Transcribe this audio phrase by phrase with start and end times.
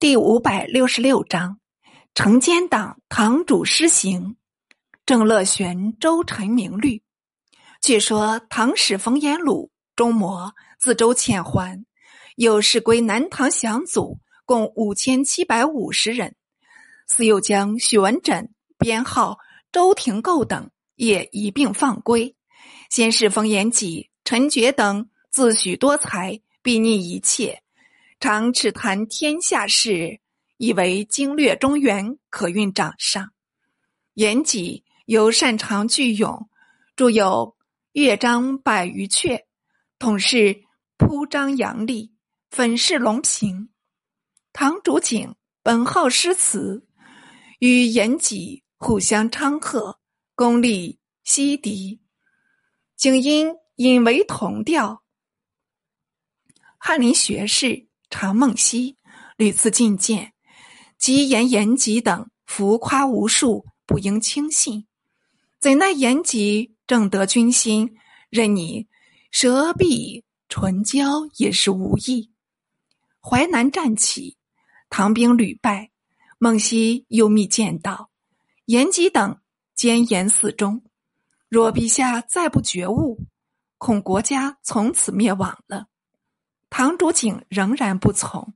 [0.00, 1.58] 第五百六十六章，
[2.14, 4.36] 承奸党堂主施行。
[5.04, 7.02] 郑乐玄、周臣明律。
[7.80, 11.84] 据说唐使冯延鲁、中模自周遣还，
[12.36, 16.36] 有事归南唐降卒，共五千七百五十人。
[17.08, 19.38] 似又将许文枕、编号
[19.72, 22.36] 周廷构等也一并放归。
[22.88, 27.64] 先是冯延己、陈觉等自诩多才，睥睨一切。
[28.20, 30.20] 常赤谈天下事，
[30.56, 33.32] 以为经略中原，可运掌上。
[34.14, 36.50] 言己尤擅长聚勇，
[36.96, 37.56] 著有
[37.92, 39.44] 乐章百余阙，
[40.00, 40.64] 统是
[40.96, 42.12] 铺张扬丽，
[42.50, 43.68] 粉饰龙平。
[44.52, 46.84] 唐主景本好诗词，
[47.60, 50.00] 与言己互相昌贺，
[50.34, 52.00] 功力悉敌。
[52.96, 55.04] 景因引为同调，
[56.78, 57.87] 翰林学士。
[58.10, 58.96] 常梦溪
[59.36, 60.32] 屡次进谏，
[60.98, 64.86] 及言言吉等浮夸无数，不应轻信。
[65.60, 67.96] 怎奈言吉正得军心，
[68.30, 68.88] 任你
[69.30, 72.30] 舌壁唇交也是无益。
[73.20, 74.36] 淮南战起，
[74.88, 75.90] 唐兵屡败，
[76.38, 78.10] 孟熙又密谏道：
[78.64, 79.40] 言吉等
[79.74, 80.82] 奸言四中，
[81.48, 83.18] 若陛下再不觉悟，
[83.76, 85.86] 恐国家从此灭亡了。
[86.70, 88.54] 唐主景仍然不从，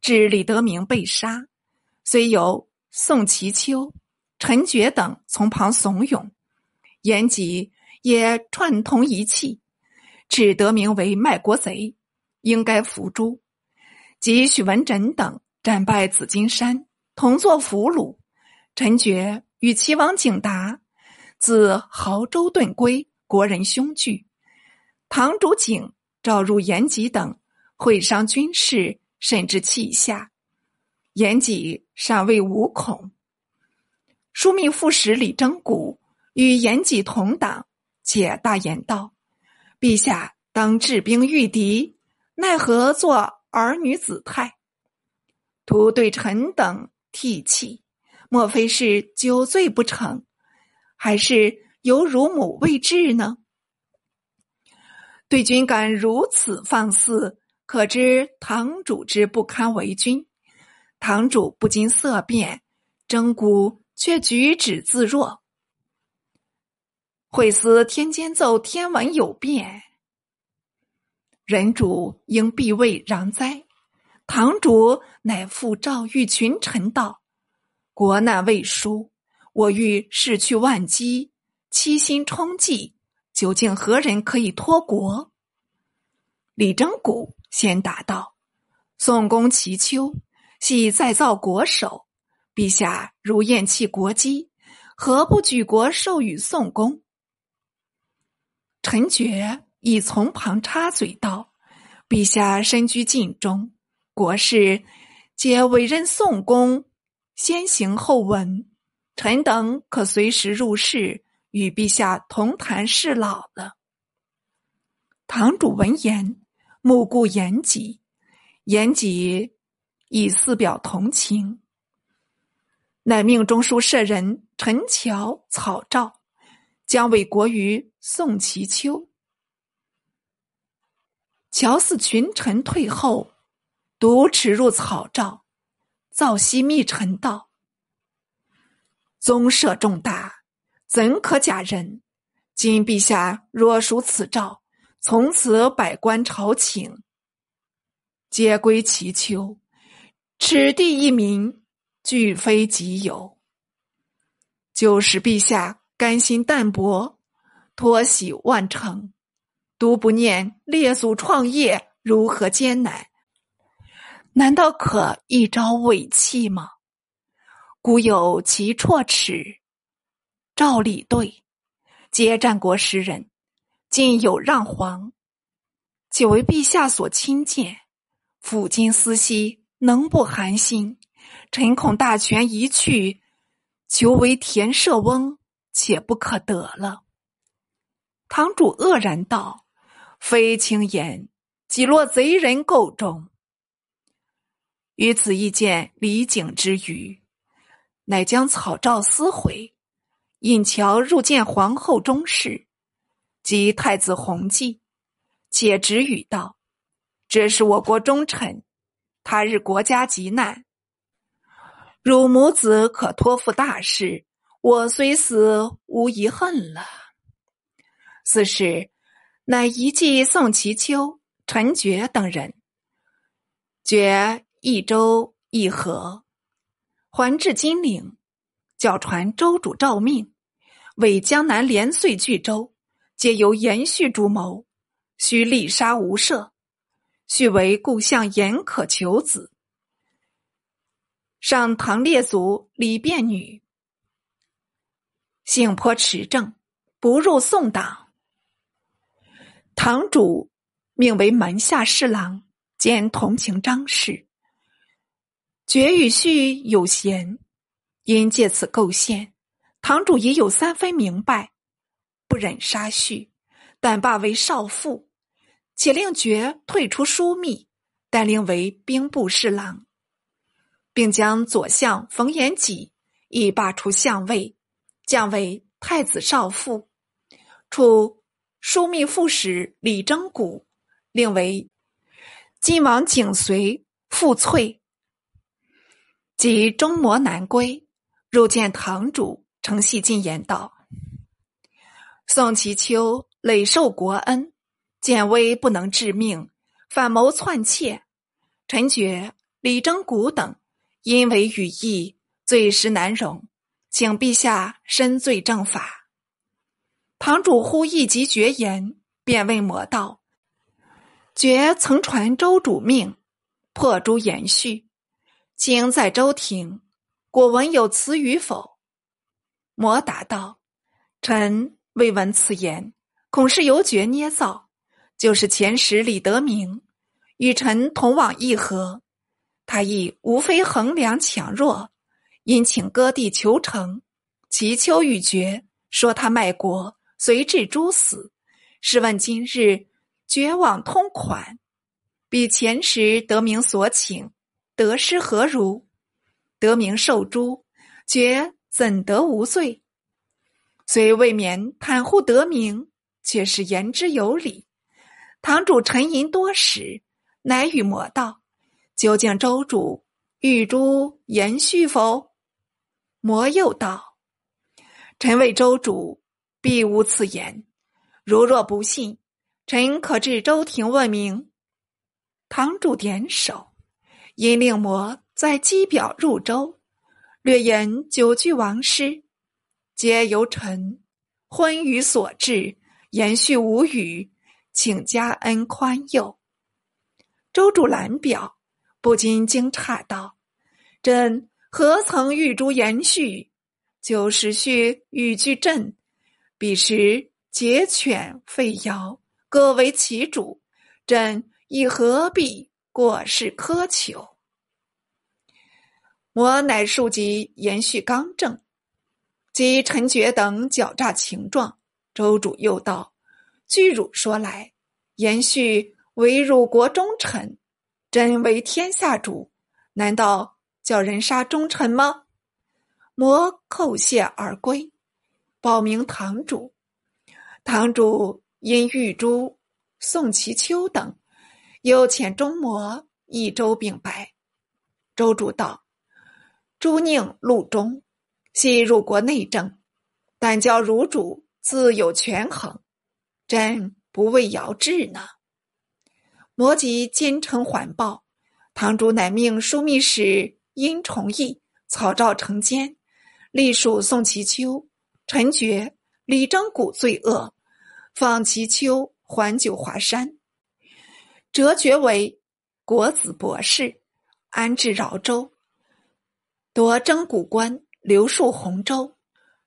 [0.00, 1.46] 至李德明被杀，
[2.04, 3.94] 虽有宋其秋、
[4.38, 6.30] 陈觉等从旁怂恿，
[7.02, 9.60] 延吉也串通一气，
[10.28, 11.94] 指德明为卖国贼，
[12.40, 13.40] 应该伏诛。
[14.18, 18.18] 及许文枕等战败紫金山，同作俘虏。
[18.74, 20.80] 陈觉与齐王景达
[21.38, 24.26] 自亳州遁归，国人凶惧。
[25.08, 25.92] 唐主景。
[26.26, 27.38] 召入延吉等
[27.76, 30.32] 会商军事，甚至气下。
[31.12, 33.12] 延吉尚未无恐。
[34.34, 36.00] 枢密副使李征古
[36.34, 37.68] 与延吉同党，
[38.02, 39.14] 且大言道
[39.78, 41.96] ：“陛下当治兵御敌，
[42.34, 44.56] 奈何做儿女子态？”
[45.64, 47.84] 徒对臣等涕泣，
[48.28, 50.24] 莫非是酒醉不成，
[50.96, 53.36] 还是有乳母未至呢？
[55.28, 60.26] 对君敢如此放肆，可知堂主之不堪为君。
[61.00, 62.62] 堂主不禁色变，
[63.08, 65.42] 征姑却举止自若。
[67.28, 69.82] 会思天监奏天文有变，
[71.44, 73.64] 人主应避位攘灾。
[74.28, 77.20] 堂主乃复诏谕群臣道
[77.92, 79.10] ：“国难未舒，
[79.52, 81.32] 我欲逝去万机，
[81.70, 82.94] 七心冲计。”
[83.36, 85.30] 究竟何人可以托国？
[86.54, 88.34] 李征古先答道
[88.96, 90.14] ：“宋公齐丘
[90.58, 92.06] 系再造国手，
[92.54, 94.50] 陛下如厌弃国基，
[94.96, 97.02] 何不举国授予宋公？”
[98.80, 101.52] 陈觉亦从旁插嘴道
[102.08, 103.70] ：“陛下身居晋中，
[104.14, 104.82] 国事
[105.36, 106.86] 皆委任宋公
[107.34, 108.70] 先行后闻，
[109.14, 111.22] 臣等可随时入室。”
[111.56, 113.78] 与陛下同谈侍老了。
[115.26, 116.44] 堂主闻言，
[116.82, 118.02] 目顾言己，
[118.64, 119.56] 言己
[120.10, 121.62] 以四表同情，
[123.04, 126.20] 乃命中书舍人陈桥草诏，
[126.84, 129.08] 将委国于宋其秋。
[131.50, 133.32] 乔四群臣退后，
[133.98, 135.42] 独持入草诏，
[136.10, 137.48] 造息密臣道
[139.18, 140.15] ：“宗社重大。”
[140.86, 142.02] 怎可假人？
[142.54, 144.62] 今陛下若属此诏，
[145.00, 147.02] 从此百官朝请，
[148.30, 149.58] 皆归其丘。
[150.38, 151.64] 此地一民，
[152.02, 153.38] 俱非己有。
[154.72, 157.18] 就使陛下甘心淡泊，
[157.74, 159.12] 托喜万乘，
[159.78, 163.06] 独不念列祖创业如何艰难？
[164.32, 166.70] 难道可一朝委弃吗？
[167.80, 169.60] 古有其绰齿。
[170.56, 171.44] 赵李对，
[172.10, 173.28] 皆战国时人，
[173.90, 175.12] 今有让皇，
[176.10, 177.80] 且为陛下所亲见，
[178.42, 180.98] 抚今思昔，能不寒心？
[181.52, 183.20] 臣恐大权一去，
[183.86, 185.36] 求为田舍翁，
[185.74, 187.02] 且不可得了。
[188.26, 189.66] 堂主愕然道
[190.18, 191.28] ：“非轻言，
[191.68, 193.28] 几落贼人垢中。”
[194.96, 197.22] 于此意见李景之余，
[198.06, 199.75] 乃将草诏撕毁。
[200.40, 202.66] 引乔入见皇后中氏，
[203.42, 204.80] 及太子弘济，
[205.50, 206.56] 且止语道
[207.26, 208.62] ：“这是我国忠臣，
[209.24, 210.64] 他日国家急难，
[212.02, 214.24] 汝母子可托付大事，
[214.60, 216.84] 我虽死无遗恨了。
[218.24, 218.90] 四是，
[219.46, 222.54] 乃遗计宋其秋、陈觉等人，
[223.82, 226.24] 决一州一和，
[227.10, 228.15] 还至金陵，
[228.78, 230.32] 教传州主诏命，
[230.96, 232.74] 为江南连岁巨州，
[233.16, 234.66] 皆由延续主谋，
[235.18, 236.50] 须力杀无赦。
[237.28, 239.50] 续为故相严可求子，
[241.40, 243.62] 上唐列祖李变女，
[245.44, 246.54] 性颇持正，
[247.00, 248.12] 不入宋党。
[249.74, 250.52] 堂主
[250.94, 252.44] 命为门下侍郎
[252.78, 254.28] 兼同情张氏，
[255.66, 257.40] 觉与婿有贤，
[258.06, 259.34] 因借此构陷。
[259.82, 261.52] 堂主已有三分明白，
[262.26, 263.28] 不忍杀婿，
[263.78, 265.08] 但罢为少妇。
[265.74, 267.68] 且令爵退出枢密，
[268.08, 269.84] 但令为兵部侍郎，
[270.94, 272.92] 并将左相冯延己
[273.28, 274.56] 亦罢出相位，
[275.04, 276.88] 降为太子少傅。
[277.68, 278.22] 处
[278.62, 280.66] 枢密副使李征古，
[281.12, 281.68] 令为
[282.60, 284.80] 晋王景随傅翠。
[286.36, 287.85] 及中摩南归，
[288.30, 290.72] 入见堂主，承系进言道
[292.26, 294.52] ：“宋其秋累受国恩。”
[295.00, 296.50] 见威不能致命，
[296.90, 298.02] 反谋篡窃。
[298.66, 300.56] 陈觉、李征古等
[301.02, 303.46] 因为羽翼，罪实难容，
[303.88, 306.08] 请陛下深罪正法。
[307.20, 310.20] 堂主呼一急绝言，便问魔道
[311.36, 313.16] ：“绝曾传周主命，
[313.72, 314.88] 破诸延续，
[315.54, 316.80] 今在周庭，
[317.36, 318.78] 果闻有词与否？”
[319.76, 320.58] 魔答道
[321.20, 322.94] ：“臣未闻此言，
[323.28, 324.70] 恐是由觉捏造。”
[325.18, 326.80] 就是前时李德明
[327.36, 329.02] 与臣同往议和，
[329.66, 331.90] 他亦无非衡量强弱，
[332.44, 334.00] 因请割地求成。
[334.48, 338.32] 其丘欲绝，说他卖国，随至诛死。
[338.80, 339.88] 试问今日
[340.26, 341.58] 绝往通款，
[342.30, 344.30] 比前时德明所请，
[344.74, 345.85] 得失何如？
[346.58, 347.64] 得名受诛，
[348.06, 349.82] 绝怎得无罪？
[350.86, 352.90] 虽未免袒护得名，
[353.22, 354.66] 却是言之有理。
[355.42, 357.02] 堂主沉吟多时，
[357.42, 358.40] 乃与魔道
[358.96, 360.04] ：“究竟周主
[360.40, 362.32] 欲诛延续否？”
[363.20, 364.16] 魔又道
[365.18, 366.22] ：“臣为周主，
[366.60, 367.64] 必无此言。
[368.24, 369.18] 如若不信，
[369.66, 371.50] 臣可至周庭问明。”
[372.48, 373.72] 堂主点首，
[374.36, 376.80] 因令魔在机表入周，
[377.42, 379.22] 略言九句王师，
[379.94, 381.02] 皆由臣
[381.46, 382.78] 昏语所致，
[383.10, 384.30] 延续无语。
[384.72, 386.38] 请加恩宽宥。
[387.52, 388.56] 周主览表，
[389.02, 390.36] 不禁惊诧道
[391.02, 393.50] ：“朕何曾玉珠延续？
[394.00, 395.94] 九时序语句朕，
[396.56, 400.62] 彼时桀犬吠尧，各为其主，
[401.06, 404.35] 朕亦何必过世苛求？”
[406.36, 408.60] 我乃庶吉延续刚正，
[409.54, 411.78] 及陈觉等狡诈情状。
[412.12, 413.14] 周主又道。
[413.66, 414.74] 据汝说来，
[415.14, 417.56] 延续为汝国忠臣，
[418.10, 419.50] 真为天下主，
[419.94, 422.24] 难道叫人杀忠臣吗？
[423.14, 424.92] 魔叩谢而归，
[425.62, 426.74] 报明堂主。
[427.64, 429.56] 堂主因玉珠、
[430.00, 431.16] 宋其秋等，
[431.80, 434.34] 又遣中魔一周禀白。
[435.16, 435.82] 周主道
[436.86, 438.04] ：“朱宁陆中，
[438.52, 439.76] 系入国内政，
[440.38, 442.80] 但教汝主自有权衡。”
[443.48, 445.26] 朕不为尧治呢。
[446.54, 448.22] 摩吉兼程缓报，
[448.72, 452.96] 堂主乃命枢密使殷崇义草诏成奸，
[453.50, 454.86] 隶属宋其秋、
[455.26, 457.52] 陈觉、李征古罪恶，
[458.14, 460.38] 放其秋还九华山，
[461.50, 462.38] 折爵为
[462.84, 464.00] 国子博士，
[464.50, 465.52] 安置饶州，
[466.76, 469.16] 夺征古关，留戍洪州，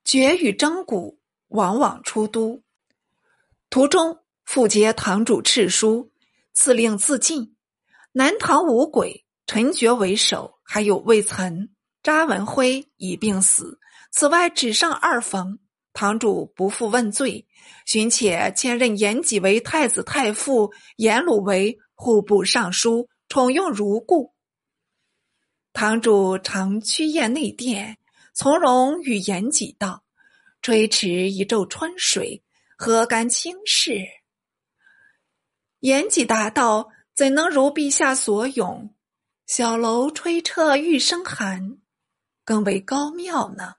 [0.05, 2.61] 绝与征古往往出都。
[3.71, 6.11] 途中复接堂主敕书，
[6.53, 7.55] 赐令自尽。
[8.11, 11.69] 南唐五鬼，陈觉为首，还有魏岑、
[12.03, 13.79] 查文辉已病死。
[14.11, 15.57] 此外，只剩二冯。
[15.93, 17.47] 堂主不复问罪，
[17.87, 24.31] 寻且迁任延吉为太子太傅，颜鲁为户部尚书，宠用如故。
[25.73, 27.97] 堂主常趋宴内殿，
[28.33, 30.03] 从容与延吉道
[30.61, 32.43] ：“吹池一昼春水。”
[32.81, 34.07] 何干轻视？
[35.81, 38.95] 延吉答道：“怎能如陛下所咏？
[39.47, 41.77] 小楼吹彻玉笙寒，
[42.45, 43.73] 更为高妙呢？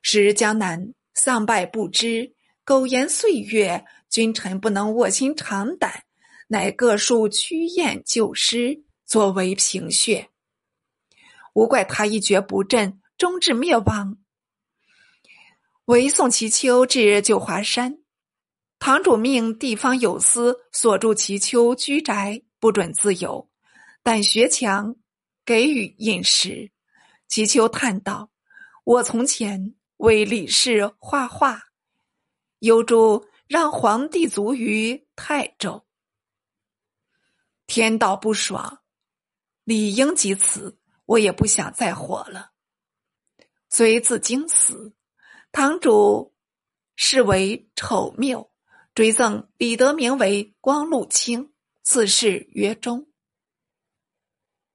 [0.00, 2.34] 时江南丧败不知，
[2.64, 6.04] 苟延岁月，君臣不能卧薪尝胆，
[6.48, 10.30] 乃各树趋燕旧诗，作为凭血。
[11.54, 14.18] 无怪他一蹶不振，终至灭亡。
[15.84, 17.98] 为宋其丘至九华山，
[18.78, 23.50] 堂主命地方有司锁住其丘居宅，不准自由，
[24.02, 24.96] 但学强
[25.44, 26.70] 给予饮食。
[27.28, 28.30] 其丘叹道
[28.84, 31.62] ：“我从前为李氏画画，
[32.60, 35.86] 有主让皇帝卒于泰州，
[37.66, 38.82] 天道不爽，
[39.64, 42.52] 理应及此。”我也不想再活了。
[43.68, 44.94] 虽自经死，
[45.52, 46.34] 堂主
[46.96, 48.50] 视为丑谬，
[48.94, 53.11] 追赠李德明为光禄卿，赐谥曰忠。